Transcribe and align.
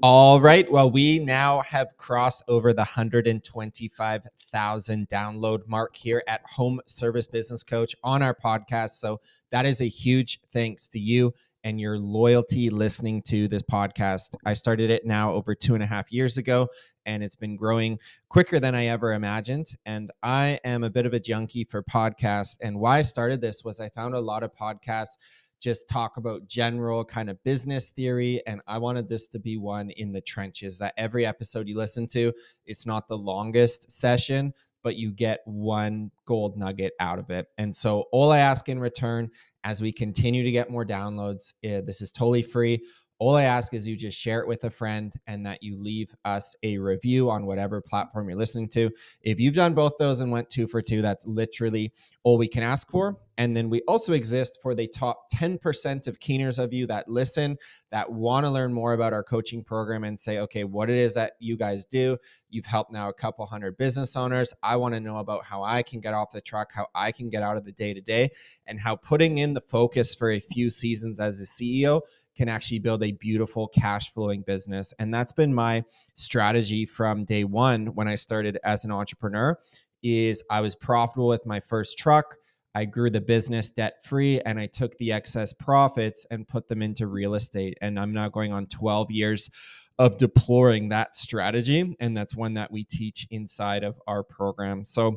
All 0.00 0.40
right. 0.40 0.70
Well, 0.70 0.92
we 0.92 1.18
now 1.18 1.58
have 1.62 1.96
crossed 1.96 2.44
over 2.46 2.72
the 2.72 2.82
125,000 2.82 5.08
download 5.08 5.66
mark 5.66 5.96
here 5.96 6.22
at 6.28 6.40
Home 6.46 6.80
Service 6.86 7.26
Business 7.26 7.64
Coach 7.64 7.96
on 8.04 8.22
our 8.22 8.32
podcast. 8.32 8.90
So 8.90 9.20
that 9.50 9.66
is 9.66 9.80
a 9.80 9.88
huge 9.88 10.38
thanks 10.52 10.86
to 10.90 11.00
you 11.00 11.34
and 11.64 11.80
your 11.80 11.98
loyalty 11.98 12.70
listening 12.70 13.22
to 13.22 13.48
this 13.48 13.62
podcast. 13.62 14.36
I 14.46 14.54
started 14.54 14.90
it 14.90 15.04
now 15.04 15.34
over 15.34 15.56
two 15.56 15.74
and 15.74 15.82
a 15.82 15.86
half 15.86 16.12
years 16.12 16.38
ago, 16.38 16.68
and 17.04 17.24
it's 17.24 17.34
been 17.34 17.56
growing 17.56 17.98
quicker 18.28 18.60
than 18.60 18.76
I 18.76 18.86
ever 18.86 19.14
imagined. 19.14 19.66
And 19.84 20.12
I 20.22 20.60
am 20.64 20.84
a 20.84 20.90
bit 20.90 21.06
of 21.06 21.12
a 21.12 21.18
junkie 21.18 21.64
for 21.64 21.82
podcasts. 21.82 22.56
And 22.62 22.78
why 22.78 22.98
I 22.98 23.02
started 23.02 23.40
this 23.40 23.64
was 23.64 23.80
I 23.80 23.88
found 23.88 24.14
a 24.14 24.20
lot 24.20 24.44
of 24.44 24.54
podcasts 24.54 25.16
just 25.60 25.88
talk 25.88 26.16
about 26.16 26.46
general 26.46 27.04
kind 27.04 27.28
of 27.28 27.42
business 27.44 27.90
theory. 27.90 28.42
And 28.46 28.60
I 28.66 28.78
wanted 28.78 29.08
this 29.08 29.28
to 29.28 29.38
be 29.38 29.56
one 29.56 29.90
in 29.90 30.12
the 30.12 30.20
trenches 30.20 30.78
that 30.78 30.94
every 30.96 31.26
episode 31.26 31.68
you 31.68 31.76
listen 31.76 32.06
to, 32.08 32.32
it's 32.66 32.86
not 32.86 33.08
the 33.08 33.18
longest 33.18 33.90
session, 33.90 34.52
but 34.82 34.96
you 34.96 35.12
get 35.12 35.40
one 35.44 36.10
gold 36.24 36.56
nugget 36.56 36.92
out 37.00 37.18
of 37.18 37.30
it. 37.30 37.46
And 37.58 37.74
so, 37.74 38.04
all 38.12 38.30
I 38.32 38.38
ask 38.38 38.68
in 38.68 38.78
return 38.78 39.30
as 39.64 39.82
we 39.82 39.92
continue 39.92 40.42
to 40.44 40.52
get 40.52 40.70
more 40.70 40.84
downloads, 40.84 41.52
uh, 41.64 41.82
this 41.84 42.00
is 42.00 42.10
totally 42.12 42.42
free. 42.42 42.82
All 43.20 43.34
I 43.34 43.44
ask 43.44 43.74
is 43.74 43.86
you 43.86 43.96
just 43.96 44.16
share 44.16 44.40
it 44.40 44.46
with 44.46 44.62
a 44.62 44.70
friend 44.70 45.12
and 45.26 45.44
that 45.44 45.60
you 45.60 45.76
leave 45.76 46.14
us 46.24 46.54
a 46.62 46.78
review 46.78 47.30
on 47.30 47.46
whatever 47.46 47.80
platform 47.80 48.28
you're 48.28 48.38
listening 48.38 48.68
to. 48.70 48.90
If 49.22 49.40
you've 49.40 49.56
done 49.56 49.74
both 49.74 49.94
those 49.98 50.20
and 50.20 50.30
went 50.30 50.48
two 50.50 50.68
for 50.68 50.80
two, 50.80 51.02
that's 51.02 51.26
literally 51.26 51.92
all 52.22 52.38
we 52.38 52.46
can 52.46 52.62
ask 52.62 52.88
for. 52.88 53.16
And 53.36 53.56
then 53.56 53.70
we 53.70 53.82
also 53.88 54.12
exist 54.12 54.58
for 54.62 54.72
the 54.72 54.86
top 54.86 55.30
10% 55.34 56.06
of 56.06 56.20
keeners 56.20 56.60
of 56.60 56.72
you 56.72 56.86
that 56.88 57.08
listen, 57.08 57.56
that 57.90 58.10
want 58.12 58.44
to 58.44 58.50
learn 58.50 58.72
more 58.72 58.92
about 58.92 59.12
our 59.12 59.24
coaching 59.24 59.64
program 59.64 60.04
and 60.04 60.18
say, 60.18 60.38
okay, 60.38 60.62
what 60.62 60.88
it 60.88 60.96
is 60.96 61.14
that 61.14 61.32
you 61.40 61.56
guys 61.56 61.84
do. 61.84 62.18
You've 62.50 62.66
helped 62.66 62.92
now 62.92 63.08
a 63.08 63.12
couple 63.12 63.44
hundred 63.46 63.76
business 63.76 64.14
owners. 64.16 64.54
I 64.62 64.76
want 64.76 64.94
to 64.94 65.00
know 65.00 65.18
about 65.18 65.44
how 65.44 65.64
I 65.64 65.82
can 65.82 66.00
get 66.00 66.14
off 66.14 66.30
the 66.30 66.40
truck, 66.40 66.72
how 66.72 66.86
I 66.94 67.10
can 67.10 67.30
get 67.30 67.42
out 67.42 67.56
of 67.56 67.64
the 67.64 67.72
day 67.72 67.94
to 67.94 68.00
day, 68.00 68.30
and 68.66 68.78
how 68.78 68.94
putting 68.94 69.38
in 69.38 69.54
the 69.54 69.60
focus 69.60 70.14
for 70.14 70.30
a 70.30 70.40
few 70.40 70.70
seasons 70.70 71.18
as 71.18 71.40
a 71.40 71.44
CEO 71.44 72.02
can 72.38 72.48
actually 72.48 72.78
build 72.78 73.02
a 73.02 73.10
beautiful 73.10 73.66
cash 73.66 74.12
flowing 74.12 74.42
business. 74.42 74.94
And 75.00 75.12
that's 75.12 75.32
been 75.32 75.52
my 75.52 75.82
strategy 76.14 76.86
from 76.86 77.24
day 77.24 77.42
one 77.42 77.86
when 77.88 78.06
I 78.06 78.14
started 78.14 78.58
as 78.62 78.84
an 78.84 78.92
entrepreneur 78.92 79.58
is 80.04 80.44
I 80.48 80.60
was 80.60 80.76
profitable 80.76 81.26
with 81.26 81.44
my 81.44 81.58
first 81.58 81.98
truck. 81.98 82.36
I 82.76 82.84
grew 82.84 83.10
the 83.10 83.20
business 83.20 83.70
debt 83.70 84.04
free 84.04 84.40
and 84.40 84.60
I 84.60 84.66
took 84.66 84.96
the 84.98 85.10
excess 85.10 85.52
profits 85.52 86.26
and 86.30 86.46
put 86.46 86.68
them 86.68 86.80
into 86.80 87.08
real 87.08 87.34
estate. 87.34 87.76
And 87.82 87.98
I'm 87.98 88.12
now 88.12 88.28
going 88.28 88.52
on 88.52 88.66
12 88.66 89.10
years 89.10 89.50
of 89.98 90.16
deploying 90.16 90.90
that 90.90 91.16
strategy. 91.16 91.96
And 91.98 92.16
that's 92.16 92.36
one 92.36 92.54
that 92.54 92.70
we 92.70 92.84
teach 92.84 93.26
inside 93.32 93.82
of 93.82 94.00
our 94.06 94.22
program. 94.22 94.84
So, 94.84 95.16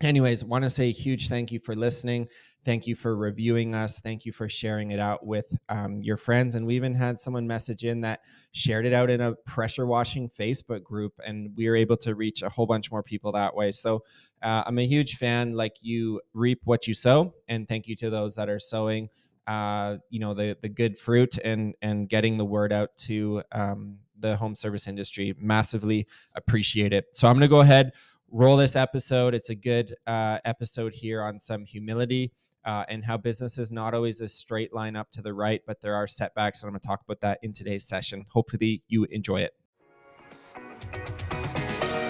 anyways, 0.00 0.44
want 0.44 0.64
to 0.64 0.70
say 0.70 0.88
a 0.88 0.92
huge 0.92 1.28
thank 1.28 1.50
you 1.50 1.58
for 1.58 1.74
listening. 1.74 2.28
Thank 2.64 2.86
you 2.86 2.94
for 2.94 3.16
reviewing 3.16 3.74
us. 3.74 4.00
Thank 4.00 4.26
you 4.26 4.32
for 4.32 4.48
sharing 4.48 4.90
it 4.90 5.00
out 5.00 5.26
with 5.26 5.46
um, 5.68 6.02
your 6.02 6.16
friends. 6.16 6.54
And 6.54 6.66
we 6.66 6.76
even 6.76 6.94
had 6.94 7.18
someone 7.18 7.46
message 7.46 7.84
in 7.84 8.00
that 8.02 8.20
shared 8.52 8.84
it 8.84 8.92
out 8.92 9.10
in 9.10 9.20
a 9.20 9.34
pressure 9.46 9.86
washing 9.86 10.28
Facebook 10.28 10.82
group, 10.82 11.14
and 11.24 11.50
we 11.56 11.68
were 11.68 11.76
able 11.76 11.96
to 11.98 12.14
reach 12.14 12.42
a 12.42 12.48
whole 12.48 12.66
bunch 12.66 12.90
more 12.90 13.02
people 13.02 13.32
that 13.32 13.54
way. 13.54 13.72
So 13.72 14.02
uh, 14.42 14.64
I'm 14.66 14.78
a 14.78 14.86
huge 14.86 15.16
fan. 15.16 15.54
Like 15.54 15.76
you 15.82 16.20
reap 16.34 16.60
what 16.64 16.86
you 16.86 16.94
sow, 16.94 17.34
and 17.48 17.68
thank 17.68 17.88
you 17.88 17.96
to 17.96 18.10
those 18.10 18.36
that 18.36 18.48
are 18.48 18.60
sowing. 18.60 19.08
Uh, 19.46 19.96
you 20.10 20.20
know 20.20 20.34
the 20.34 20.58
the 20.60 20.68
good 20.68 20.98
fruit 20.98 21.38
and 21.38 21.74
and 21.80 22.06
getting 22.10 22.36
the 22.36 22.44
word 22.44 22.70
out 22.70 22.94
to 22.98 23.42
um, 23.52 23.96
the 24.18 24.36
home 24.36 24.54
service 24.54 24.86
industry. 24.86 25.34
Massively 25.38 26.06
appreciate 26.34 26.92
it. 26.92 27.06
So 27.14 27.28
I'm 27.28 27.34
going 27.34 27.42
to 27.42 27.48
go 27.48 27.60
ahead 27.60 27.92
roll 28.30 28.56
this 28.56 28.76
episode. 28.76 29.34
It's 29.34 29.50
a 29.50 29.54
good 29.54 29.94
uh, 30.06 30.38
episode 30.44 30.94
here 30.94 31.22
on 31.22 31.40
some 31.40 31.64
humility 31.64 32.32
uh, 32.64 32.84
and 32.88 33.04
how 33.04 33.16
business 33.16 33.58
is 33.58 33.72
not 33.72 33.94
always 33.94 34.20
a 34.20 34.28
straight 34.28 34.74
line 34.74 34.96
up 34.96 35.10
to 35.12 35.22
the 35.22 35.32
right, 35.32 35.62
but 35.66 35.80
there 35.80 35.94
are 35.94 36.06
setbacks. 36.06 36.62
And 36.62 36.68
I'm 36.68 36.72
going 36.72 36.80
to 36.80 36.86
talk 36.86 37.00
about 37.04 37.20
that 37.20 37.38
in 37.42 37.52
today's 37.52 37.86
session. 37.86 38.24
Hopefully, 38.32 38.82
you 38.88 39.04
enjoy 39.10 39.40
it. 39.40 39.52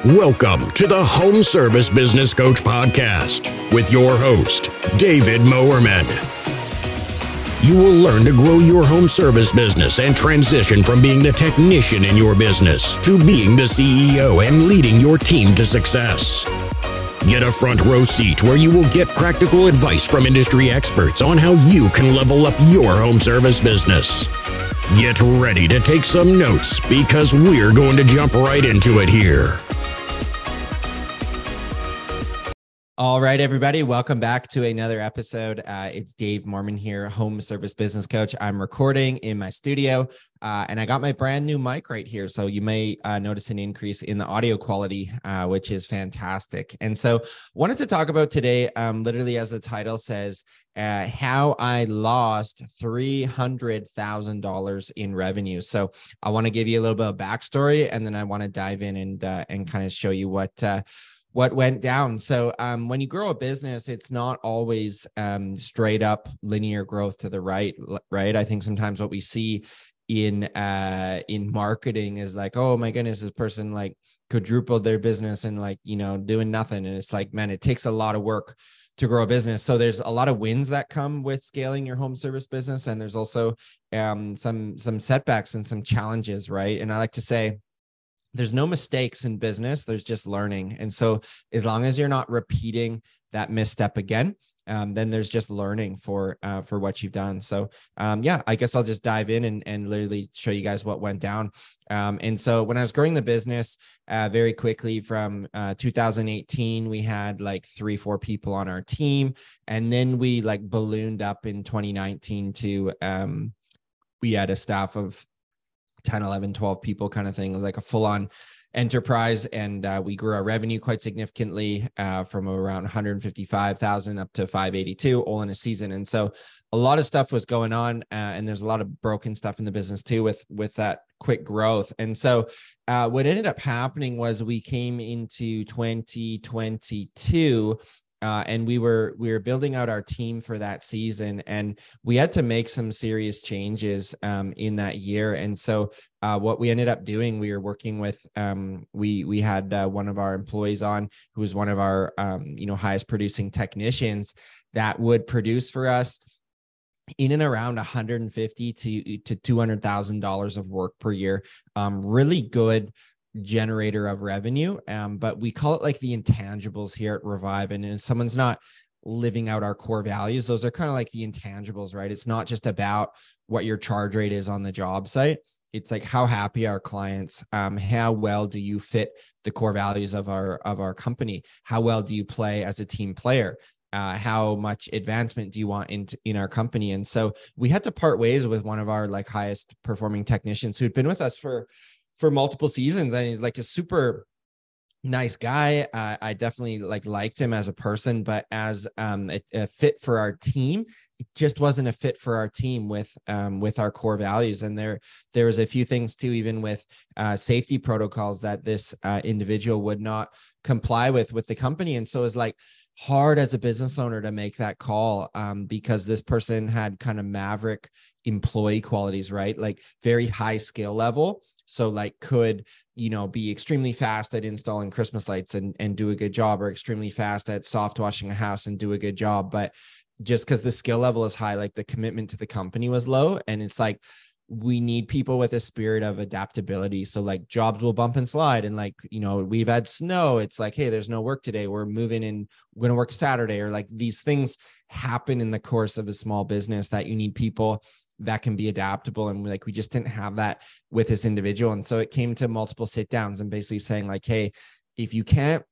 Welcome 0.05 0.71
to 0.73 0.87
the 0.87 1.03
Home 1.03 1.43
Service 1.43 1.91
Business 1.91 2.33
Coach 2.33 2.63
Podcast 2.63 3.73
with 3.73 3.93
your 3.93 4.17
host, 4.17 4.71
David 4.99 5.41
Mowerman. 5.43 6.38
You 7.69 7.77
will 7.77 7.93
learn 7.93 8.25
to 8.25 8.33
grow 8.33 8.61
your 8.61 8.83
home 8.83 9.07
service 9.07 9.53
business 9.53 9.99
and 9.99 10.17
transition 10.17 10.83
from 10.83 11.03
being 11.03 11.23
the 11.23 11.33
technician 11.33 12.03
in 12.03 12.17
your 12.17 12.35
business 12.35 12.95
to 13.03 13.23
being 13.23 13.57
the 13.57 13.65
CEO 13.65 14.43
and 14.43 14.67
leading 14.69 14.99
your 14.99 15.19
team 15.19 15.55
to 15.55 15.67
success. 15.67 16.47
Get 17.29 17.43
a 17.43 17.53
front 17.53 17.85
row 17.85 18.05
seat 18.05 18.43
where 18.43 18.57
you 18.57 18.71
will 18.71 18.89
get 18.89 19.07
practical 19.09 19.67
advice 19.67 20.07
from 20.07 20.25
industry 20.25 20.71
experts 20.71 21.21
on 21.21 21.37
how 21.37 21.53
you 21.69 21.91
can 21.91 22.15
level 22.15 22.47
up 22.47 22.55
your 22.69 22.97
home 22.97 23.21
service 23.21 23.61
business. 23.61 24.27
Get 24.99 25.21
ready 25.21 25.69
to 25.69 25.79
take 25.79 26.07
some 26.07 26.39
notes 26.39 26.81
because 26.89 27.35
we're 27.35 27.75
going 27.75 27.99
to 27.99 28.05
jump 28.05 28.33
right 28.33 28.65
into 28.65 29.01
it 29.01 29.11
here. 29.11 29.61
All 32.99 33.21
right, 33.21 33.39
everybody, 33.39 33.85
welcome 33.85 34.19
back 34.19 34.49
to 34.49 34.65
another 34.65 34.99
episode. 34.99 35.63
Uh, 35.65 35.89
it's 35.95 36.15
Dave 36.15 36.45
Mormon 36.45 36.77
here, 36.77 37.09
home 37.09 37.41
service 37.41 37.73
business 37.73 38.09
coach. 38.09 38.35
I'm 38.41 38.61
recording 38.61 39.19
in 39.19 39.39
my 39.39 39.51
studio, 39.51 40.09
uh, 40.43 40.67
and 40.69 40.81
I 40.81 40.85
got 40.85 41.01
my 41.01 41.13
brand 41.13 41.47
new 41.47 41.61
mic 41.61 41.91
right 41.91 42.09
here. 42.09 42.27
So 42.27 42.49
you 42.49 42.61
may 42.61 42.97
uh, 43.05 43.21
notice 43.21 43.51
an 43.51 43.59
increase 43.61 44.03
in 44.03 44.19
the 44.19 44.27
audio 44.27 44.57
quality, 44.57 45.13
uh, 45.25 45.47
which 45.47 45.71
is 45.71 45.87
fantastic. 45.87 46.77
And 46.81 46.99
so, 46.99 47.21
wanted 47.55 47.79
to 47.79 47.87
talk 47.87 48.09
about 48.09 48.33
today, 48.33 48.69
um, 48.71 49.05
literally 49.05 49.39
as 49.39 49.51
the 49.51 49.61
title 49.61 49.97
says, 49.97 50.45
uh, 50.75 51.07
how 51.07 51.55
I 51.57 51.85
lost 51.85 52.65
three 52.81 53.23
hundred 53.23 53.89
thousand 53.91 54.41
dollars 54.41 54.91
in 54.91 55.15
revenue. 55.15 55.61
So 55.61 55.93
I 56.21 56.31
want 56.31 56.47
to 56.47 56.51
give 56.51 56.67
you 56.67 56.81
a 56.81 56.83
little 56.83 56.97
bit 56.97 57.07
of 57.07 57.17
backstory, 57.17 57.89
and 57.93 58.05
then 58.05 58.17
I 58.17 58.25
want 58.25 58.43
to 58.43 58.49
dive 58.49 58.83
in 58.83 58.97
and 58.97 59.23
uh, 59.23 59.45
and 59.49 59.71
kind 59.71 59.87
of 59.87 59.93
show 59.93 60.11
you 60.11 60.29
what 60.29 60.51
what 61.33 61.53
went 61.53 61.81
down. 61.81 62.19
So 62.19 62.53
um, 62.59 62.89
when 62.89 63.01
you 63.01 63.07
grow 63.07 63.31
a 63.31 63.35
business, 63.35 63.89
it's 63.89 64.11
not 64.11 64.39
always 64.43 65.07
um, 65.17 65.57
straight 65.57 66.03
up 66.03 66.29
linear 66.43 66.85
growth 66.85 67.19
to 67.19 67.29
the 67.29 67.41
right, 67.41 67.75
right? 68.11 68.35
I 68.35 68.45
think 68.45 68.63
sometimes 68.63 69.01
what 69.01 69.11
we 69.11 69.21
see 69.21 69.65
in 70.09 70.45
uh, 70.45 71.21
in 71.29 71.53
marketing 71.53 72.19
is 72.19 72.35
like, 72.35 72.57
oh 72.57 72.77
my 72.77 72.91
goodness, 72.91 73.21
this 73.21 73.31
person 73.31 73.73
like 73.73 73.97
quadrupled 74.31 74.85
their 74.85 74.99
business 74.99 75.45
and 75.45 75.61
like 75.61 75.79
you 75.85 75.97
know 75.97 76.17
doing 76.17 76.51
nothing, 76.51 76.87
and 76.87 76.97
it's 76.97 77.13
like, 77.13 77.33
man, 77.35 77.51
it 77.51 77.61
takes 77.61 77.85
a 77.85 77.91
lot 77.91 78.15
of 78.15 78.23
work 78.23 78.57
to 78.97 79.07
grow 79.07 79.23
a 79.23 79.27
business. 79.27 79.63
So 79.63 79.79
there's 79.79 80.01
a 80.01 80.09
lot 80.09 80.29
of 80.29 80.39
wins 80.39 80.71
that 80.71 80.89
come 80.89 81.23
with 81.23 81.45
scaling 81.45 81.87
your 81.87 81.97
home 81.97 82.17
service 82.17 82.47
business, 82.47 82.87
and 82.87 83.01
there's 83.01 83.17
also 83.17 83.55
um, 83.93 84.35
some 84.35 84.79
some 84.79 84.99
setbacks 84.99 85.55
and 85.55 85.67
some 85.67 85.83
challenges, 85.83 86.49
right? 86.49 86.81
And 86.81 86.93
I 86.93 86.99
like 86.99 87.13
to 87.13 87.23
say 87.23 87.59
there's 88.35 88.55
no 88.55 88.67
mistakes 88.67 89.25
in 89.25 89.39
business 89.39 89.85
there's 89.85 90.05
just 90.05 90.27
learning. 90.27 90.77
And 90.79 90.93
so 90.93 91.21
as 91.53 91.65
long 91.65 91.85
as 91.85 91.99
you're 91.99 92.09
not 92.09 92.31
repeating 92.31 93.03
that 93.33 93.51
misstep 93.51 93.97
again 93.97 94.37
um, 94.69 94.93
then 94.95 95.11
there's 95.11 95.31
just 95.31 95.51
learning 95.51 95.97
for 95.97 96.39
uh, 96.43 96.61
for 96.61 96.79
what 96.79 97.03
you've 97.03 97.13
done. 97.13 97.41
So 97.41 97.71
um, 97.97 98.23
yeah 98.23 98.43
i 98.47 98.55
guess 98.55 98.75
i'll 98.75 98.83
just 98.83 99.03
dive 99.03 99.31
in 99.31 99.45
and, 99.45 99.63
and 99.67 99.89
literally 99.89 100.31
show 100.33 100.51
you 100.51 100.63
guys 100.63 100.85
what 100.85 101.01
went 101.01 101.21
down. 101.21 101.51
Um, 101.91 102.19
and 102.23 102.39
so 102.39 102.63
when 102.63 102.77
i 102.77 102.83
was 102.83 102.93
growing 102.93 103.15
the 103.15 103.23
business 103.23 103.79
uh, 104.07 104.29
very 104.31 104.53
quickly 104.53 105.01
from 105.01 105.49
uh, 105.55 105.75
2018 105.77 106.89
we 106.89 107.01
had 107.01 107.41
like 107.41 107.67
three 107.67 107.97
four 107.97 108.19
people 108.19 108.55
on 108.55 108.69
our 108.69 108.83
team. 108.83 109.35
And 109.67 109.93
then 109.93 110.19
we 110.19 110.43
like 110.43 110.61
ballooned 110.61 111.23
up 111.23 111.47
in 111.47 111.65
2019 111.65 112.53
to 112.55 112.93
um, 113.01 113.53
we 114.21 114.33
had 114.33 114.51
a 114.51 114.57
staff 114.57 114.97
of 114.97 115.25
10 116.09 116.23
11 116.23 116.55
12 116.55 116.81
people 116.81 117.11
kind 117.11 117.29
of 117.29 117.37
thing 117.37 117.61
like 117.61 117.77
a 117.77 117.83
full-on 117.83 118.31
enterprise. 118.75 119.45
And 119.47 119.85
uh, 119.85 120.01
we 120.03 120.17
grew 120.17 120.35
our 120.35 120.43
revenue 120.43 120.81
quite 120.81 121.03
significantly 121.03 121.87
uh, 121.99 122.25
from 122.25 122.49
around 122.49 122.85
155000 122.85 124.19
up 124.19 124.33
to 124.33 124.47
582 124.47 125.21
all 125.23 125.43
in 125.43 125.51
a 125.51 125.55
season. 125.55 125.93
And 125.93 126.09
so 126.09 126.33
a 126.73 126.77
lot 126.77 126.99
of 126.99 127.05
stuff 127.05 127.31
was 127.31 127.45
going 127.45 127.75
on 127.75 128.05
uh, 128.13 128.15
and 128.15 128.49
there's 128.49 128.63
a 128.63 128.67
lot 128.67 128.81
of 128.81 129.03
broken 129.03 129.35
stuff 129.35 129.59
in 129.59 129.67
the 129.67 129.73
business 129.73 130.03
too 130.03 130.23
with 130.23 130.43
with 130.49 130.75
that 130.77 131.01
quick 131.21 131.45
growth. 131.45 131.93
And 131.99 132.17
so 132.17 132.49
uh, 132.87 133.11
what 133.11 133.27
ended 133.27 133.47
up 133.47 133.61
happening 133.61 134.17
was 134.17 134.43
we 134.43 134.63
came 134.63 135.01
into 135.01 135.65
2022 135.65 137.79
uh, 138.23 138.45
and 138.47 138.67
we 138.67 138.79
were 138.79 139.15
we 139.19 139.31
were 139.31 139.39
building 139.39 139.75
out 139.75 139.89
our 139.89 140.03
team 140.03 140.41
for 140.41 140.59
that 140.59 140.83
season 140.83 141.41
and 141.47 141.79
we 142.03 142.17
had 142.17 142.33
to 142.33 142.43
make 142.43 142.69
some 142.69 142.91
serious 142.91 143.43
changes 143.43 144.15
um, 144.23 144.53
in 144.57 144.77
that 144.77 144.99
year 144.99 145.35
and 145.35 145.59
so 145.59 145.93
uh, 146.23 146.39
what 146.39 146.59
we 146.59 146.71
ended 146.71 146.89
up 146.89 147.05
doing 147.05 147.39
we 147.39 147.53
were 147.53 147.61
working 147.61 147.99
with 147.99 148.25
um, 148.37 148.85
we 148.93 149.25
we 149.25 149.41
had 149.41 149.73
uh, 149.73 149.87
one 149.87 150.09
of 150.09 150.19
our 150.19 150.35
employees 150.35 150.83
on 150.83 151.09
who 151.35 151.41
was 151.41 151.55
one 151.55 151.69
of 151.69 151.79
our 151.79 152.13
um, 152.19 152.45
you 152.57 152.67
know 152.67 152.77
highest 152.77 153.09
producing 153.09 153.51
technicians 153.51 154.35
that 154.75 154.99
would 154.99 155.27
produce 155.27 155.71
for 155.71 155.89
us 155.89 156.19
in 157.17 157.33
and 157.33 157.43
around 157.43 157.77
150 157.77 158.73
to 158.73 159.19
to 159.19 159.37
200 159.37 159.83
thousand 159.83 160.21
dollars 160.21 160.57
of 160.57 160.69
work 160.69 160.93
per 160.99 161.13
year. 161.13 161.43
Um, 161.75 162.05
really 162.05 162.43
good 162.43 162.93
generator 163.43 164.07
of 164.07 164.23
revenue. 164.23 164.79
Um, 164.87 165.19
but 165.19 165.39
we 165.39 165.51
call 165.51 165.75
it 165.75 165.83
like 165.83 165.99
the 166.01 166.17
intangibles 166.17 166.95
here 166.95 167.15
at 167.15 167.25
Revive. 167.25 167.71
And 167.71 167.85
if 167.85 168.01
someone's 168.01 168.37
not 168.37 168.59
living 169.05 169.49
out 169.49 169.63
our 169.63 169.75
core 169.75 170.03
values, 170.03 170.47
those 170.47 170.65
are 170.65 170.71
kind 170.71 170.89
of 170.89 170.95
like 170.95 171.11
the 171.11 171.27
intangibles, 171.27 171.95
right? 171.95 172.11
It's 172.11 172.27
not 172.27 172.47
just 172.47 172.67
about 172.67 173.11
what 173.47 173.65
your 173.65 173.77
charge 173.77 174.15
rate 174.15 174.33
is 174.33 174.49
on 174.49 174.63
the 174.63 174.73
job 174.73 175.09
site. 175.09 175.39
It's 175.73 175.91
like 175.91 176.03
how 176.03 176.27
happy 176.27 176.67
are 176.67 176.81
clients? 176.81 177.45
Um, 177.53 177.77
how 177.77 178.13
well 178.13 178.47
do 178.47 178.59
you 178.59 178.81
fit 178.81 179.11
the 179.45 179.51
core 179.51 179.73
values 179.73 180.15
of 180.15 180.29
our 180.29 180.57
of 180.65 180.81
our 180.81 180.95
company? 180.95 181.43
How 181.63 181.81
well 181.83 182.03
do 182.03 182.15
you 182.15 182.25
play 182.25 182.65
as 182.65 182.81
a 182.81 182.87
team 182.87 183.15
player? 183.15 183.59
uh, 183.93 184.17
how 184.17 184.55
much 184.57 184.89
advancement 184.93 185.53
do 185.53 185.59
you 185.59 185.67
want 185.67 185.91
in 185.91 186.07
in 186.25 186.37
our 186.37 186.49
company 186.49 186.93
and 186.93 187.07
so 187.07 187.33
we 187.57 187.69
had 187.69 187.85
to 187.85 187.93
part 187.93 188.19
ways 188.19 188.47
with 188.47 188.65
one 188.65 188.79
of 188.79 188.89
our 188.89 189.09
like 189.09 189.29
highest 189.29 189.75
performing 189.83 190.25
technicians 190.25 190.79
who'd 190.79 190.93
been 190.93 191.07
with 191.07 191.21
us 191.21 191.39
for 191.39 191.67
for 192.19 192.31
multiple 192.31 192.69
seasons 192.69 193.15
and 193.15 193.27
he's 193.27 193.41
like 193.41 193.59
a 193.59 193.63
super 193.63 194.27
nice 195.05 195.37
guy 195.37 195.87
i 196.21 196.35
definitely 196.35 196.81
like 196.81 197.07
liked 197.07 197.41
him 197.41 197.55
as 197.55 197.69
a 197.69 197.73
person 197.73 198.25
but 198.25 198.47
as 198.51 198.89
um 198.99 199.31
a, 199.31 199.41
a, 199.55 199.67
fit 199.69 199.95
for 200.01 200.19
our 200.19 200.33
team 200.33 200.85
it 201.21 201.27
just 201.37 201.61
wasn't 201.61 201.87
a 201.87 201.93
fit 201.93 202.19
for 202.19 202.35
our 202.35 202.49
team 202.49 202.89
with 202.89 203.17
um 203.29 203.61
with 203.61 203.79
our 203.79 203.93
core 203.93 204.17
values 204.17 204.63
and 204.63 204.77
there 204.77 204.99
there 205.35 205.47
was 205.47 205.61
a 205.61 205.67
few 205.67 205.85
things 205.85 206.17
too 206.17 206.33
even 206.33 206.61
with 206.61 206.85
uh 207.17 207.37
safety 207.37 207.79
protocols 207.79 208.41
that 208.41 208.65
this 208.65 208.93
uh, 209.05 209.21
individual 209.23 209.83
would 209.83 210.01
not 210.01 210.31
comply 210.65 211.11
with 211.11 211.33
with 211.33 211.47
the 211.47 211.55
company 211.55 211.95
and 211.95 212.09
so 212.09 212.25
it's 212.25 212.37
like 212.37 212.57
hard 212.99 213.39
as 213.39 213.55
a 213.55 213.59
business 213.59 213.99
owner 213.99 214.21
to 214.21 214.33
make 214.33 214.57
that 214.57 214.79
call 214.79 215.31
um, 215.35 215.67
because 215.67 216.05
this 216.05 216.21
person 216.21 216.67
had 216.67 216.99
kind 216.99 217.21
of 217.21 217.25
maverick 217.25 217.89
employee 218.25 218.81
qualities, 218.81 219.31
right? 219.31 219.57
Like 219.57 219.81
very 220.03 220.27
high 220.27 220.57
skill 220.57 220.95
level. 220.95 221.43
So 221.69 221.91
like 221.91 222.19
could, 222.21 222.67
you 222.97 223.11
know, 223.11 223.29
be 223.29 223.51
extremely 223.51 223.93
fast 223.93 224.35
at 224.35 224.45
installing 224.45 224.91
Christmas 224.91 225.29
lights 225.29 225.55
and, 225.55 225.77
and 225.79 225.97
do 225.97 226.11
a 226.11 226.17
good 226.17 226.33
job 226.33 226.63
or 226.63 226.71
extremely 226.71 227.11
fast 227.11 227.51
at 227.51 227.67
soft 227.67 228.01
washing 228.01 228.31
a 228.31 228.35
house 228.35 228.67
and 228.67 228.79
do 228.79 228.93
a 228.93 228.99
good 228.99 229.17
job. 229.17 229.51
But 229.51 229.75
just 230.23 230.47
because 230.47 230.63
the 230.63 230.73
skill 230.73 230.99
level 230.99 231.25
is 231.25 231.35
high, 231.35 231.55
like 231.55 231.75
the 231.75 231.85
commitment 231.85 232.31
to 232.31 232.39
the 232.39 232.47
company 232.47 232.89
was 232.89 233.07
low. 233.07 233.39
And 233.47 233.63
it's 233.63 233.79
like, 233.79 234.03
we 234.49 234.81
need 234.81 235.09
people 235.09 235.39
with 235.39 235.53
a 235.53 235.61
spirit 235.61 236.03
of 236.03 236.19
adaptability. 236.19 237.05
So 237.05 237.21
like 237.21 237.49
jobs 237.49 237.83
will 237.83 237.93
bump 237.93 238.17
and 238.17 238.27
slide. 238.27 238.65
And 238.65 238.75
like, 238.75 238.95
you 239.11 239.21
know, 239.21 239.45
we've 239.45 239.69
had 239.69 239.87
snow. 239.87 240.39
It's 240.39 240.59
like, 240.59 240.75
hey, 240.75 240.89
there's 240.89 241.11
no 241.11 241.21
work 241.21 241.43
today. 241.43 241.67
We're 241.67 241.85
moving 241.85 242.25
and 242.25 242.49
we're 242.75 242.89
gonna 242.89 242.97
work 242.97 243.13
Saturday. 243.13 243.61
Or 243.61 243.69
like 243.69 243.89
these 243.91 244.23
things 244.23 244.57
happen 244.89 245.43
in 245.43 245.51
the 245.51 245.59
course 245.59 245.99
of 245.99 246.09
a 246.09 246.15
small 246.15 246.45
business 246.45 246.89
that 246.89 247.05
you 247.05 247.15
need 247.15 247.35
people 247.35 247.83
that 248.21 248.43
can 248.43 248.57
be 248.57 248.69
adaptable. 248.69 249.29
And 249.29 249.47
like 249.47 249.67
we 249.67 249.73
just 249.73 249.93
didn't 249.93 250.09
have 250.09 250.37
that 250.37 250.63
with 250.91 251.09
this 251.09 251.25
individual. 251.25 251.73
And 251.73 251.85
so 251.85 251.99
it 251.99 252.11
came 252.11 252.35
to 252.37 252.49
multiple 252.49 252.87
sit 252.87 253.09
downs 253.09 253.41
and 253.41 253.51
basically 253.51 253.79
saying, 253.79 254.09
like, 254.09 254.25
hey, 254.25 254.53
if 254.97 255.15
you 255.15 255.25
can't 255.25 255.65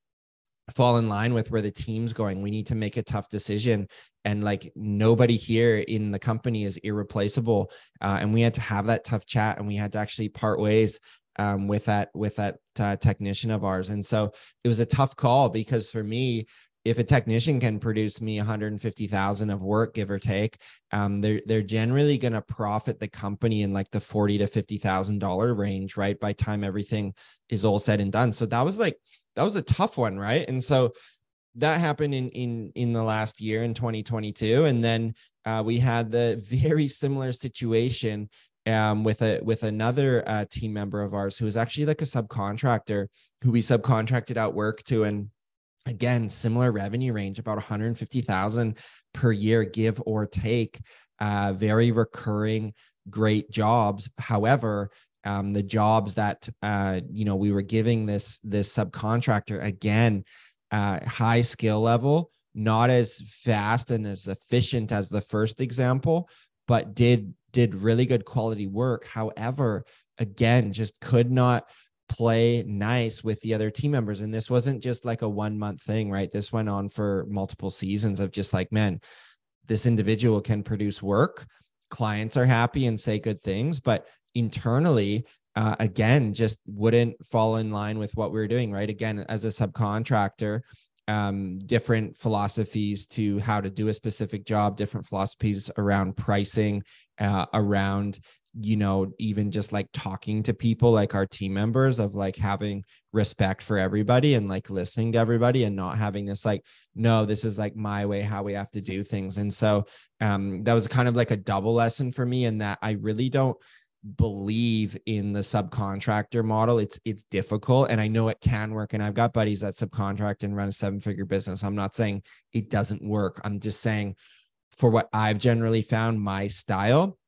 fall 0.72 0.96
in 0.96 1.08
line 1.08 1.32
with 1.32 1.50
where 1.50 1.62
the 1.62 1.70
team's 1.70 2.12
going. 2.12 2.42
We 2.42 2.50
need 2.50 2.66
to 2.68 2.74
make 2.74 2.96
a 2.96 3.02
tough 3.02 3.28
decision. 3.28 3.86
And 4.24 4.42
like 4.42 4.72
nobody 4.74 5.36
here 5.36 5.78
in 5.78 6.10
the 6.10 6.18
company 6.18 6.64
is 6.64 6.76
irreplaceable. 6.78 7.70
Uh, 8.00 8.18
and 8.20 8.34
we 8.34 8.40
had 8.40 8.54
to 8.54 8.60
have 8.60 8.86
that 8.86 9.04
tough 9.04 9.26
chat 9.26 9.58
and 9.58 9.68
we 9.68 9.76
had 9.76 9.92
to 9.92 9.98
actually 9.98 10.28
part 10.28 10.58
ways 10.58 10.98
um, 11.38 11.68
with 11.68 11.84
that 11.84 12.08
with 12.14 12.36
that 12.36 12.56
uh, 12.78 12.96
technician 12.96 13.50
of 13.50 13.64
ours. 13.64 13.90
And 13.90 14.04
so 14.04 14.32
it 14.64 14.68
was 14.68 14.80
a 14.80 14.86
tough 14.86 15.14
call 15.14 15.50
because 15.50 15.90
for 15.90 16.02
me, 16.02 16.46
if 16.86 16.98
a 17.00 17.04
technician 17.04 17.58
can 17.58 17.80
produce 17.80 18.20
me 18.20 18.38
150,000 18.38 19.50
of 19.50 19.64
work, 19.64 19.94
give 19.94 20.08
or 20.08 20.20
take, 20.20 20.56
um, 20.92 21.20
they're 21.20 21.42
they're 21.44 21.60
generally 21.62 22.16
going 22.16 22.32
to 22.32 22.40
profit 22.40 23.00
the 23.00 23.08
company 23.08 23.62
in 23.62 23.72
like 23.72 23.90
the 23.90 24.00
40 24.00 24.38
to 24.38 24.46
50 24.46 24.78
thousand 24.78 25.18
dollar 25.18 25.52
range, 25.52 25.96
right? 25.96 26.18
By 26.18 26.32
time 26.32 26.62
everything 26.62 27.14
is 27.48 27.64
all 27.64 27.80
said 27.80 28.00
and 28.00 28.12
done. 28.12 28.32
So 28.32 28.46
that 28.46 28.64
was 28.64 28.78
like 28.78 28.96
that 29.34 29.42
was 29.42 29.56
a 29.56 29.62
tough 29.62 29.98
one, 29.98 30.16
right? 30.16 30.48
And 30.48 30.62
so 30.62 30.92
that 31.56 31.80
happened 31.80 32.14
in 32.14 32.28
in 32.30 32.70
in 32.76 32.92
the 32.92 33.02
last 33.02 33.40
year 33.40 33.64
in 33.64 33.74
2022, 33.74 34.66
and 34.66 34.84
then 34.84 35.14
uh, 35.44 35.64
we 35.66 35.80
had 35.80 36.12
the 36.12 36.40
very 36.48 36.86
similar 36.86 37.32
situation 37.32 38.30
um, 38.64 39.02
with 39.02 39.22
a 39.22 39.40
with 39.42 39.64
another 39.64 40.22
uh, 40.28 40.44
team 40.48 40.72
member 40.72 41.02
of 41.02 41.14
ours 41.14 41.36
who 41.36 41.46
was 41.46 41.56
actually 41.56 41.86
like 41.86 42.02
a 42.02 42.04
subcontractor 42.04 43.08
who 43.42 43.50
we 43.50 43.60
subcontracted 43.60 44.36
out 44.36 44.54
work 44.54 44.84
to, 44.84 45.02
and 45.02 45.30
again 45.86 46.28
similar 46.28 46.70
revenue 46.72 47.12
range 47.12 47.38
about 47.38 47.56
150,000 47.56 48.78
per 49.14 49.32
year, 49.32 49.64
give 49.64 50.00
or 50.04 50.26
take. 50.26 50.80
Uh, 51.18 51.54
very 51.56 51.92
recurring, 51.92 52.74
great 53.08 53.50
jobs. 53.50 54.10
However, 54.18 54.90
um, 55.26 55.52
the 55.52 55.62
jobs 55.62 56.14
that 56.14 56.48
uh, 56.62 57.00
you 57.10 57.24
know 57.24 57.36
we 57.36 57.50
were 57.52 57.62
giving 57.62 58.06
this 58.06 58.38
this 58.44 58.74
subcontractor 58.74 59.62
again 59.62 60.24
uh, 60.70 61.04
high 61.04 61.42
skill 61.42 61.80
level 61.80 62.30
not 62.54 62.88
as 62.88 63.20
fast 63.26 63.90
and 63.90 64.06
as 64.06 64.28
efficient 64.28 64.92
as 64.92 65.08
the 65.08 65.20
first 65.20 65.60
example 65.60 66.30
but 66.68 66.94
did 66.94 67.34
did 67.52 67.74
really 67.74 68.06
good 68.06 68.24
quality 68.24 68.66
work 68.66 69.04
however 69.06 69.84
again 70.18 70.72
just 70.72 70.98
could 71.00 71.30
not 71.30 71.68
play 72.08 72.62
nice 72.66 73.24
with 73.24 73.40
the 73.40 73.54
other 73.54 73.70
team 73.70 73.90
members. 73.90 74.20
And 74.20 74.32
this 74.32 74.50
wasn't 74.50 74.82
just 74.82 75.04
like 75.04 75.22
a 75.22 75.28
one 75.28 75.58
month 75.58 75.82
thing 75.82 76.10
right? 76.10 76.30
This 76.30 76.52
went 76.52 76.68
on 76.68 76.88
for 76.88 77.26
multiple 77.28 77.70
seasons 77.70 78.20
of 78.20 78.30
just 78.30 78.52
like 78.52 78.72
man 78.72 79.00
this 79.66 79.86
individual 79.86 80.40
can 80.40 80.62
produce 80.62 81.02
work. 81.02 81.46
Clients 81.90 82.36
are 82.36 82.44
happy 82.44 82.86
and 82.86 82.98
say 82.98 83.18
good 83.18 83.40
things 83.40 83.80
but 83.80 84.06
internally 84.34 85.26
uh, 85.54 85.74
again 85.80 86.34
just 86.34 86.60
wouldn't 86.66 87.14
fall 87.26 87.56
in 87.56 87.70
line 87.70 87.98
with 87.98 88.14
what 88.14 88.32
we 88.32 88.38
were 88.38 88.48
doing 88.48 88.70
right? 88.70 88.90
Again 88.90 89.24
as 89.28 89.44
a 89.44 89.48
subcontractor 89.48 90.60
um, 91.08 91.58
different 91.60 92.16
philosophies 92.16 93.06
to 93.06 93.38
how 93.38 93.60
to 93.60 93.70
do 93.70 93.88
a 93.88 93.94
specific 93.94 94.44
job 94.44 94.76
different 94.76 95.06
philosophies 95.06 95.70
around 95.78 96.16
pricing 96.16 96.82
uh, 97.20 97.46
around 97.54 98.18
you 98.58 98.76
know 98.76 99.12
even 99.18 99.50
just 99.50 99.72
like 99.72 99.86
talking 99.92 100.42
to 100.42 100.54
people 100.54 100.90
like 100.90 101.14
our 101.14 101.26
team 101.26 101.52
members 101.52 101.98
of 101.98 102.14
like 102.14 102.36
having 102.36 102.82
respect 103.12 103.62
for 103.62 103.76
everybody 103.76 104.34
and 104.34 104.48
like 104.48 104.70
listening 104.70 105.12
to 105.12 105.18
everybody 105.18 105.64
and 105.64 105.76
not 105.76 105.98
having 105.98 106.24
this 106.24 106.44
like 106.44 106.64
no 106.94 107.26
this 107.26 107.44
is 107.44 107.58
like 107.58 107.76
my 107.76 108.06
way 108.06 108.22
how 108.22 108.42
we 108.42 108.54
have 108.54 108.70
to 108.70 108.80
do 108.80 109.02
things. 109.02 109.36
And 109.36 109.52
so 109.52 109.84
um 110.20 110.64
that 110.64 110.72
was 110.72 110.88
kind 110.88 111.06
of 111.06 111.16
like 111.16 111.30
a 111.30 111.36
double 111.36 111.74
lesson 111.74 112.12
for 112.12 112.24
me 112.24 112.46
in 112.46 112.58
that 112.58 112.78
i 112.80 112.92
really 112.92 113.28
don't 113.28 113.56
believe 114.16 114.96
in 115.06 115.32
the 115.32 115.40
subcontractor 115.40 116.44
model. 116.44 116.78
It's 116.78 117.00
it's 117.04 117.24
difficult 117.24 117.90
and 117.90 118.00
i 118.00 118.08
know 118.08 118.28
it 118.28 118.38
can 118.40 118.72
work 118.72 118.94
and 118.94 119.02
i've 119.02 119.14
got 119.14 119.32
buddies 119.32 119.62
that 119.62 119.74
subcontract 119.74 120.44
and 120.44 120.56
run 120.56 120.68
a 120.68 120.72
seven 120.72 121.00
figure 121.00 121.26
business. 121.26 121.62
I'm 121.62 121.74
not 121.74 121.94
saying 121.94 122.22
it 122.52 122.70
doesn't 122.70 123.02
work. 123.02 123.40
I'm 123.44 123.60
just 123.60 123.80
saying 123.80 124.16
for 124.78 124.90
what 124.90 125.08
i've 125.12 125.38
generally 125.38 125.82
found 125.82 126.20
my 126.20 126.46
style 126.46 127.18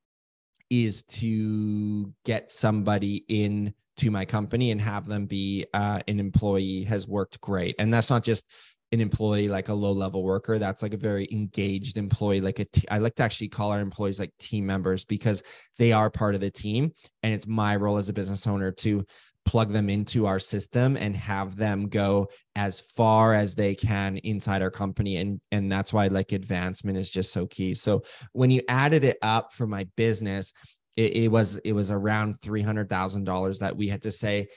is 0.71 1.03
to 1.05 2.13
get 2.25 2.51
somebody 2.51 3.25
in 3.29 3.75
to 3.99 4.11
my 4.11 4.25
company 4.25 4.71
and 4.71 4.81
have 4.81 5.07
them 5.07 5.27
be 5.27 5.67
uh, 5.75 6.01
an 6.09 6.21
employee 6.21 6.85
has 6.85 7.09
worked 7.09 7.41
great. 7.41 7.75
And 7.79 7.93
that's 7.93 8.11
not 8.11 8.23
just 8.23 8.47
an 8.93 9.01
employee 9.01 9.49
like 9.49 9.69
a 9.69 9.75
low 9.75 9.93
level 9.93 10.23
worker. 10.23 10.59
That's 10.59 10.83
like 10.83 10.95
a 10.95 10.99
very 10.99 11.29
engaged 11.31 11.97
employee 11.99 12.41
like 12.41 12.59
a 12.59 12.65
t- 12.65 12.89
I 12.91 12.99
like 12.99 13.17
to 13.17 13.23
actually 13.23 13.49
call 13.49 13.73
our 13.73 13.81
employees 13.81 14.19
like 14.19 14.33
team 14.39 14.67
members 14.67 15.05
because 15.05 15.43
they 15.79 15.93
are 15.93 16.11
part 16.11 16.35
of 16.35 16.41
the 16.41 16.51
team 16.51 16.93
and 17.23 17.35
it's 17.35 17.47
my 17.47 17.77
role 17.77 17.99
as 17.99 18.09
a 18.09 18.15
business 18.15 18.47
owner 18.47 18.73
to 18.73 19.05
plug 19.49 19.73
them 19.73 19.89
into 19.89 20.27
our 20.27 20.39
system 20.39 20.95
and 20.95 21.17
have 21.17 21.57
them 21.57 21.89
go 21.89 22.29
as 22.55 22.81
far 22.81 23.33
as 23.33 23.55
they 23.55 23.75
can 23.75 24.19
inside 24.19 24.61
our 24.61 24.71
company. 24.71 25.17
And 25.17 25.41
and 25.51 25.73
that's 25.73 25.91
why 25.91 26.09
like 26.09 26.33
advancement 26.33 26.99
is 26.99 27.11
just 27.11 27.33
so 27.33 27.47
key. 27.47 27.73
So 27.73 28.03
when 28.33 28.51
you 28.51 28.61
added 28.69 29.05
it 29.05 29.17
up 29.23 29.55
for 29.55 29.67
my 29.67 29.89
business 29.97 30.53
it, 30.99 31.17
it 31.17 31.29
was 31.29 31.57
it 31.59 31.73
was 31.73 31.91
around 31.91 32.41
$300000 32.41 33.59
that 33.61 33.77
we 33.77 33.89
had 33.89 34.03
to 34.03 34.11
say 34.11 34.49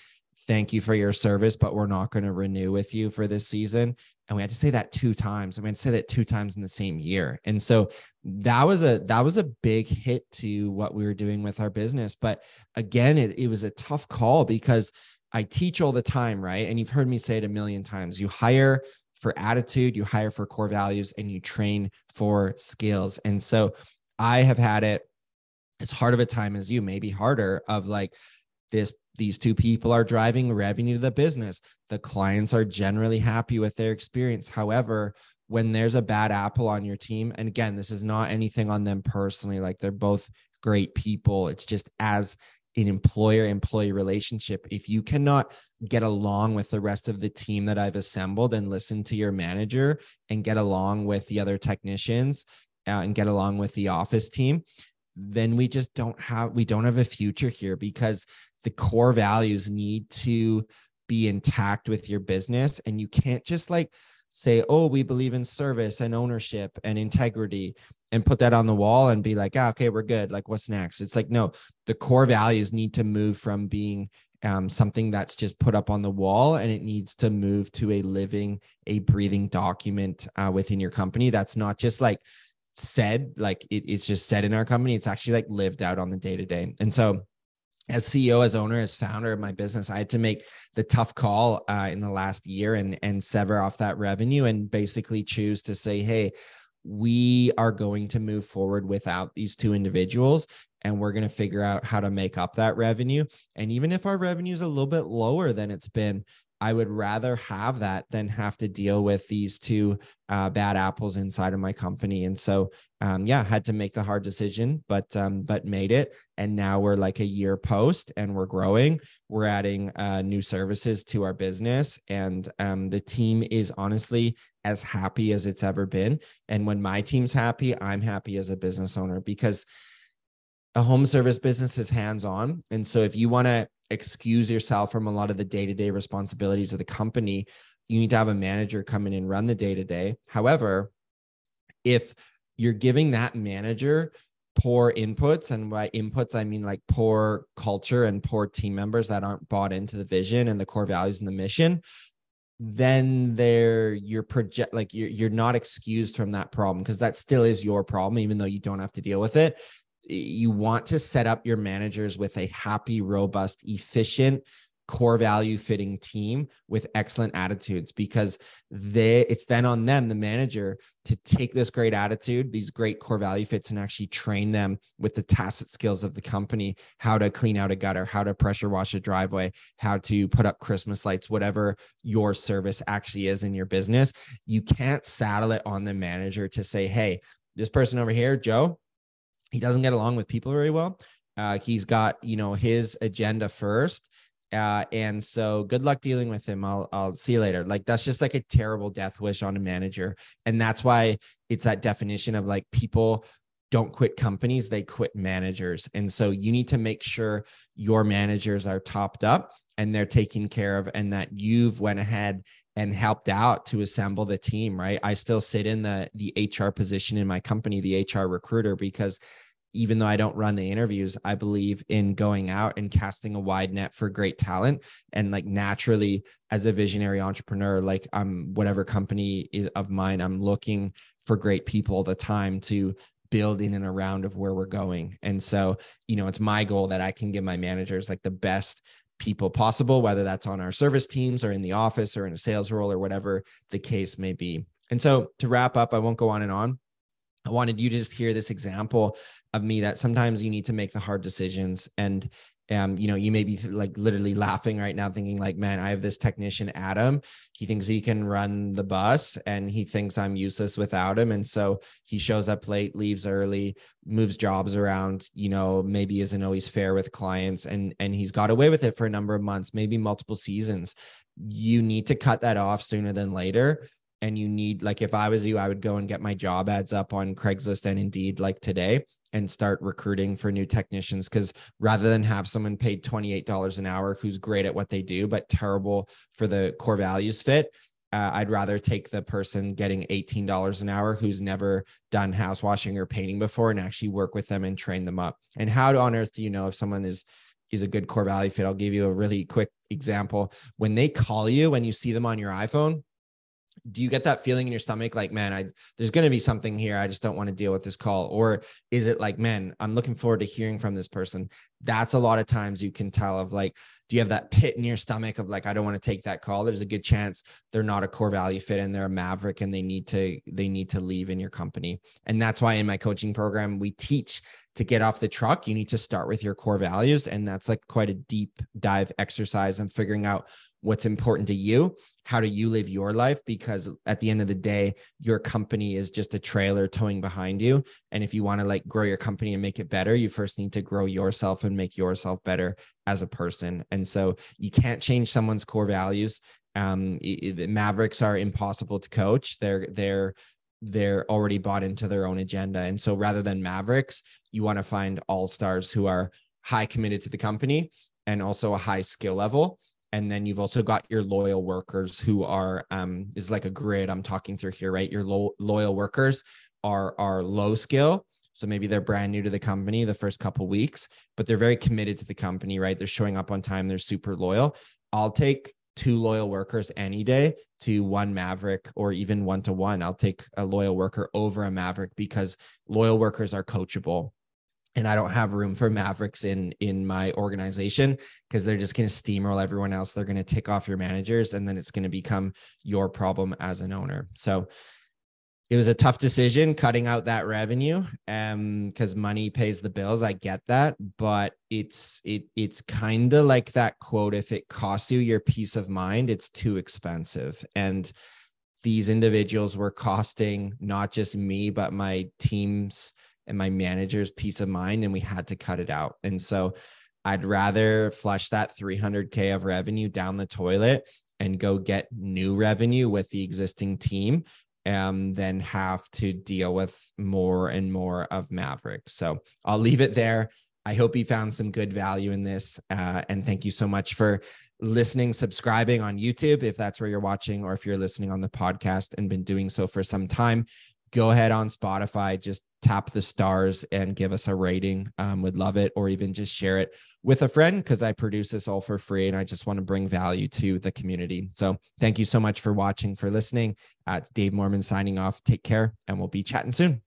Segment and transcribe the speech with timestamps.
[0.48, 3.48] thank you for your service, but we're not going to renew with you for this
[3.48, 3.96] season.
[4.28, 5.60] And we had to say that two times.
[5.60, 7.40] I mean, say that two times in the same year.
[7.44, 7.90] And so
[8.24, 11.70] that was a that was a big hit to what we were doing with our
[11.70, 12.16] business.
[12.16, 12.44] But
[12.76, 14.92] again, it, it was a tough call because
[15.34, 16.68] I teach all the time, right?
[16.68, 18.20] And you've heard me say it a million times.
[18.20, 18.82] You hire
[19.20, 23.18] for attitude, you hire for core values, and you train for skills.
[23.20, 23.74] And so
[24.18, 25.04] I have had it
[25.80, 28.14] as hard of a time as you, maybe harder, of like
[28.72, 31.62] this these two people are driving revenue to the business.
[31.90, 34.48] The clients are generally happy with their experience.
[34.48, 35.14] However,
[35.48, 38.86] when there's a bad apple on your team, and again, this is not anything on
[38.86, 40.30] them personally, like they're both
[40.64, 41.50] great people.
[41.50, 42.38] It's just as
[42.78, 45.54] an employer employee relationship, if you cannot
[45.88, 49.32] get along with the rest of the team that I've assembled and listen to your
[49.32, 50.00] manager
[50.30, 52.46] and get along with the other technicians
[52.88, 54.64] uh, and get along with the office team,
[55.16, 58.26] then we just don't have we don't have a future here because
[58.64, 60.66] the core values need to
[61.08, 63.94] be intact with your business and you can't just like
[64.30, 67.76] say oh we believe in service and ownership and integrity
[68.12, 70.32] and put that on the wall and be like, oh, okay, we're good.
[70.32, 71.02] Like, what's next?
[71.02, 71.54] It's like, no,
[71.88, 74.10] the core values need to move from being
[74.44, 77.92] um, something that's just put up on the wall and it needs to move to
[77.92, 81.30] a living, a breathing document uh, within your company.
[81.30, 82.20] That's not just like
[82.76, 84.96] said, like it, it's just said in our company.
[84.96, 86.76] It's actually like lived out on the day to day.
[86.80, 87.22] And so,
[87.92, 90.46] as CEO, as owner, as founder of my business, I had to make
[90.76, 94.70] the tough call uh, in the last year and and sever off that revenue and
[94.70, 96.32] basically choose to say, hey,
[96.84, 100.48] we are going to move forward without these two individuals
[100.82, 103.24] and we're going to figure out how to make up that revenue.
[103.56, 106.26] And even if our revenue is a little bit lower than it's been
[106.62, 109.98] I would rather have that than have to deal with these two
[110.30, 112.26] uh, bad apples inside of my company.
[112.26, 116.14] And so, um, yeah, had to make the hard decision, but um, but made it.
[116.38, 119.00] And now we're like a year post, and we're growing.
[119.28, 124.84] We're adding uh, new services to our business, and um, the team is honestly as
[124.84, 126.20] happy as it's ever been.
[126.48, 129.66] And when my team's happy, I'm happy as a business owner because
[130.76, 132.64] a home service business is hands on.
[132.72, 136.74] And so if you want to excuse yourself from a lot of the day-to-day responsibilities
[136.74, 137.46] of the company
[137.90, 140.92] you need to have a manager come in and run the day-to-day however
[141.84, 142.16] if
[142.58, 144.14] you're giving that manager
[144.56, 149.24] poor inputs and by inputs i mean like poor culture and poor team members that
[149.24, 151.82] aren't bought into the vision and the core values and the mission
[152.60, 157.44] then they're you're project like you're, you're not excused from that problem because that still
[157.44, 159.58] is your problem even though you don't have to deal with it
[160.04, 164.44] you want to set up your managers with a happy, robust, efficient,
[164.92, 168.38] core value fitting team with excellent attitudes because
[168.70, 173.18] they it's then on them the manager to take this great attitude these great core
[173.18, 177.30] value fits and actually train them with the tacit skills of the company how to
[177.30, 181.06] clean out a gutter how to pressure wash a driveway how to put up christmas
[181.06, 184.12] lights whatever your service actually is in your business.
[184.46, 187.22] You can't saddle it on the manager to say hey
[187.56, 188.78] this person over here joe
[189.52, 191.00] he doesn't get along with people very well.
[191.38, 194.10] Uh, he's got you know his agenda first,
[194.52, 196.66] uh, and so good luck dealing with him.
[196.66, 197.64] I'll I'll see you later.
[197.64, 200.16] Like that's just like a terrible death wish on a manager,
[200.46, 201.18] and that's why
[201.50, 203.26] it's that definition of like people
[203.72, 208.68] don't quit companies they quit managers and so you need to make sure your managers
[208.68, 212.44] are topped up and they're taken care of and that you've went ahead
[212.76, 215.00] and helped out to assemble the team right?
[215.04, 219.20] I still sit in the the hr position in my company the hr recruiter because
[219.74, 223.40] even though i don't run the interviews i believe in going out and casting a
[223.40, 224.84] wide net for great talent.
[225.14, 230.94] And like naturally as a visionary entrepreneur like i'm whatever company of mine i'm looking
[231.22, 232.96] for great people all the time to
[233.32, 235.18] build in and around of where we're going.
[235.24, 238.32] And so you know it's my goal that i can give my managers like the
[238.32, 238.82] best
[239.22, 242.38] people possible, whether that's on our service teams or in the office or in a
[242.38, 244.66] sales role or whatever the case may be.
[244.90, 246.80] And so to wrap up, I won't go on and on.
[247.46, 249.16] I wanted you to just hear this example
[249.54, 252.28] of me that sometimes you need to make the hard decisions and
[252.72, 255.90] um, you know, you may be like literally laughing right now, thinking like, man, I
[255.90, 257.22] have this technician, Adam.
[257.52, 261.32] He thinks he can run the bus and he thinks I'm useless without him.
[261.32, 263.76] And so he shows up late, leaves early,
[264.06, 268.50] moves jobs around, you know, maybe isn't always fair with clients and, and he's got
[268.50, 270.96] away with it for a number of months, maybe multiple seasons.
[271.38, 273.88] You need to cut that off sooner than later
[274.22, 276.70] and you need like if I was you, I would go and get my job
[276.70, 281.54] ads up on Craigslist and Indeed like today and start recruiting for new technicians because
[281.80, 285.48] rather than have someone paid $28 an hour who's great at what they do but
[285.50, 287.74] terrible for the core values fit
[288.14, 292.98] uh, I'd rather take the person getting $18 an hour who's never done house washing
[292.98, 295.38] or painting before and actually work with them and train them up.
[295.58, 297.26] And how on earth do you know if someone is
[297.72, 298.66] is a good core value fit?
[298.66, 300.52] I'll give you a really quick example.
[300.76, 303.04] When they call you when you see them on your iPhone,
[303.90, 305.66] do you get that feeling in your stomach like man i
[305.98, 306.98] there's going to be something here.
[306.98, 309.96] I just don't want to deal with this call or is it like man i'm
[309.96, 311.50] looking forward to hearing from this person.
[311.84, 313.76] That's a lot of times you can tell of like
[314.08, 316.24] do you have that pit in your stomach of like i don't want to take
[316.24, 316.64] that call.
[316.64, 319.74] There's a good chance they're not a core value fit and they're a maverick and
[319.74, 322.00] they need to they need to leave in your company.
[322.26, 324.42] And that's why in my coaching program we teach
[324.76, 325.68] to get off the truck.
[325.68, 327.28] You need to start with your core values.
[327.28, 330.48] And that's like quite a deep dive exercise and figuring out
[330.82, 333.40] what's important to you how do you live your life?
[333.46, 337.62] Because at the end of the day your company is just a trailer towing behind
[337.62, 337.84] you.
[338.12, 340.60] And if you want to like grow your company and make it better you first
[340.60, 342.76] need to grow yourself and make yourself better
[343.08, 343.84] as a person.
[343.92, 346.42] And so you can't change someone's core values.
[346.76, 349.60] Um mavericks are impossible to coach.
[349.60, 350.34] They're they're
[350.84, 352.80] they're already bought into their own agenda.
[352.80, 356.32] And so rather than mavericks you want to find all stars who are
[356.64, 357.92] high committed to the company
[358.28, 359.80] and also a high skill level
[360.12, 364.10] and then you've also got your loyal workers who are um is like a grid
[364.10, 365.12] i'm talking through here right?
[365.12, 366.44] Your lo- loyal workers
[366.84, 368.26] are are low skill.
[368.54, 371.78] So maybe they're brand new to the company the first couple weeks but they're very
[371.78, 372.98] committed to the company right?
[372.98, 373.88] They're showing up on time.
[373.88, 374.76] They're super loyal.
[375.14, 380.02] I'll take two loyal workers any day to one maverick or even one to one.
[380.02, 384.32] I'll take a loyal worker over a maverick because loyal workers are coachable
[384.96, 388.18] and I don't have room for Mavericks in in my organization
[388.50, 390.14] because they're just going to steamroll everyone else.
[390.14, 393.56] They're going to tick off your managers, and then it's going to become your problem
[393.60, 394.28] as an owner.
[394.36, 394.68] So
[395.72, 400.22] it was a tough decision cutting out that revenue um because money pays the bills
[400.22, 405.10] i get that but it's it it's kind of like that quote if it costs
[405.10, 408.12] you your peace of mind it's too expensive and
[408.84, 413.14] these individuals were costing not just me but my teams
[413.48, 416.16] and my manager's peace of mind and we had to cut it out.
[416.24, 416.74] And so
[417.24, 421.08] I'd rather flush that 300K of revenue down the toilet
[421.40, 424.44] and go get new revenue with the existing team
[424.86, 429.04] um, then have to deal with more and more of Maverick.
[429.08, 430.50] So I'll leave it there.
[430.84, 432.80] I hope you found some good value in this.
[432.90, 434.42] Uh, and thank you so much for
[434.80, 438.50] listening, subscribing on YouTube, if that's where you're watching, or if you're listening on the
[438.50, 440.66] podcast and been doing so for some time
[441.12, 445.12] go ahead on Spotify, just tap the stars and give us a rating.
[445.18, 448.50] Um, would love it, or even just share it with a friend because I produce
[448.50, 451.50] this all for free and I just want to bring value to the community.
[451.56, 453.76] So thank you so much for watching, for listening.
[454.08, 455.44] Uh, Dave Mormon signing off.
[455.44, 457.02] Take care, and we'll be chatting soon.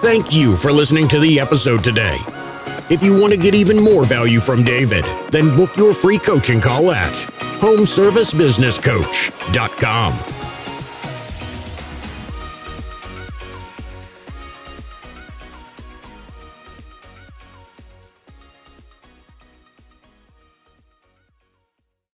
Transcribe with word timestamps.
Thank 0.00 0.32
you 0.32 0.56
for 0.56 0.72
listening 0.72 1.08
to 1.08 1.20
the 1.20 1.38
episode 1.38 1.84
today. 1.84 2.16
If 2.90 3.02
you 3.02 3.20
want 3.20 3.32
to 3.32 3.38
get 3.38 3.54
even 3.54 3.78
more 3.78 4.04
value 4.04 4.40
from 4.40 4.64
David, 4.64 5.04
then 5.30 5.54
book 5.56 5.76
your 5.76 5.94
free 5.94 6.18
coaching 6.18 6.60
call 6.60 6.90
at 6.90 7.12
homeservicebusinesscoach.com. 7.60 10.39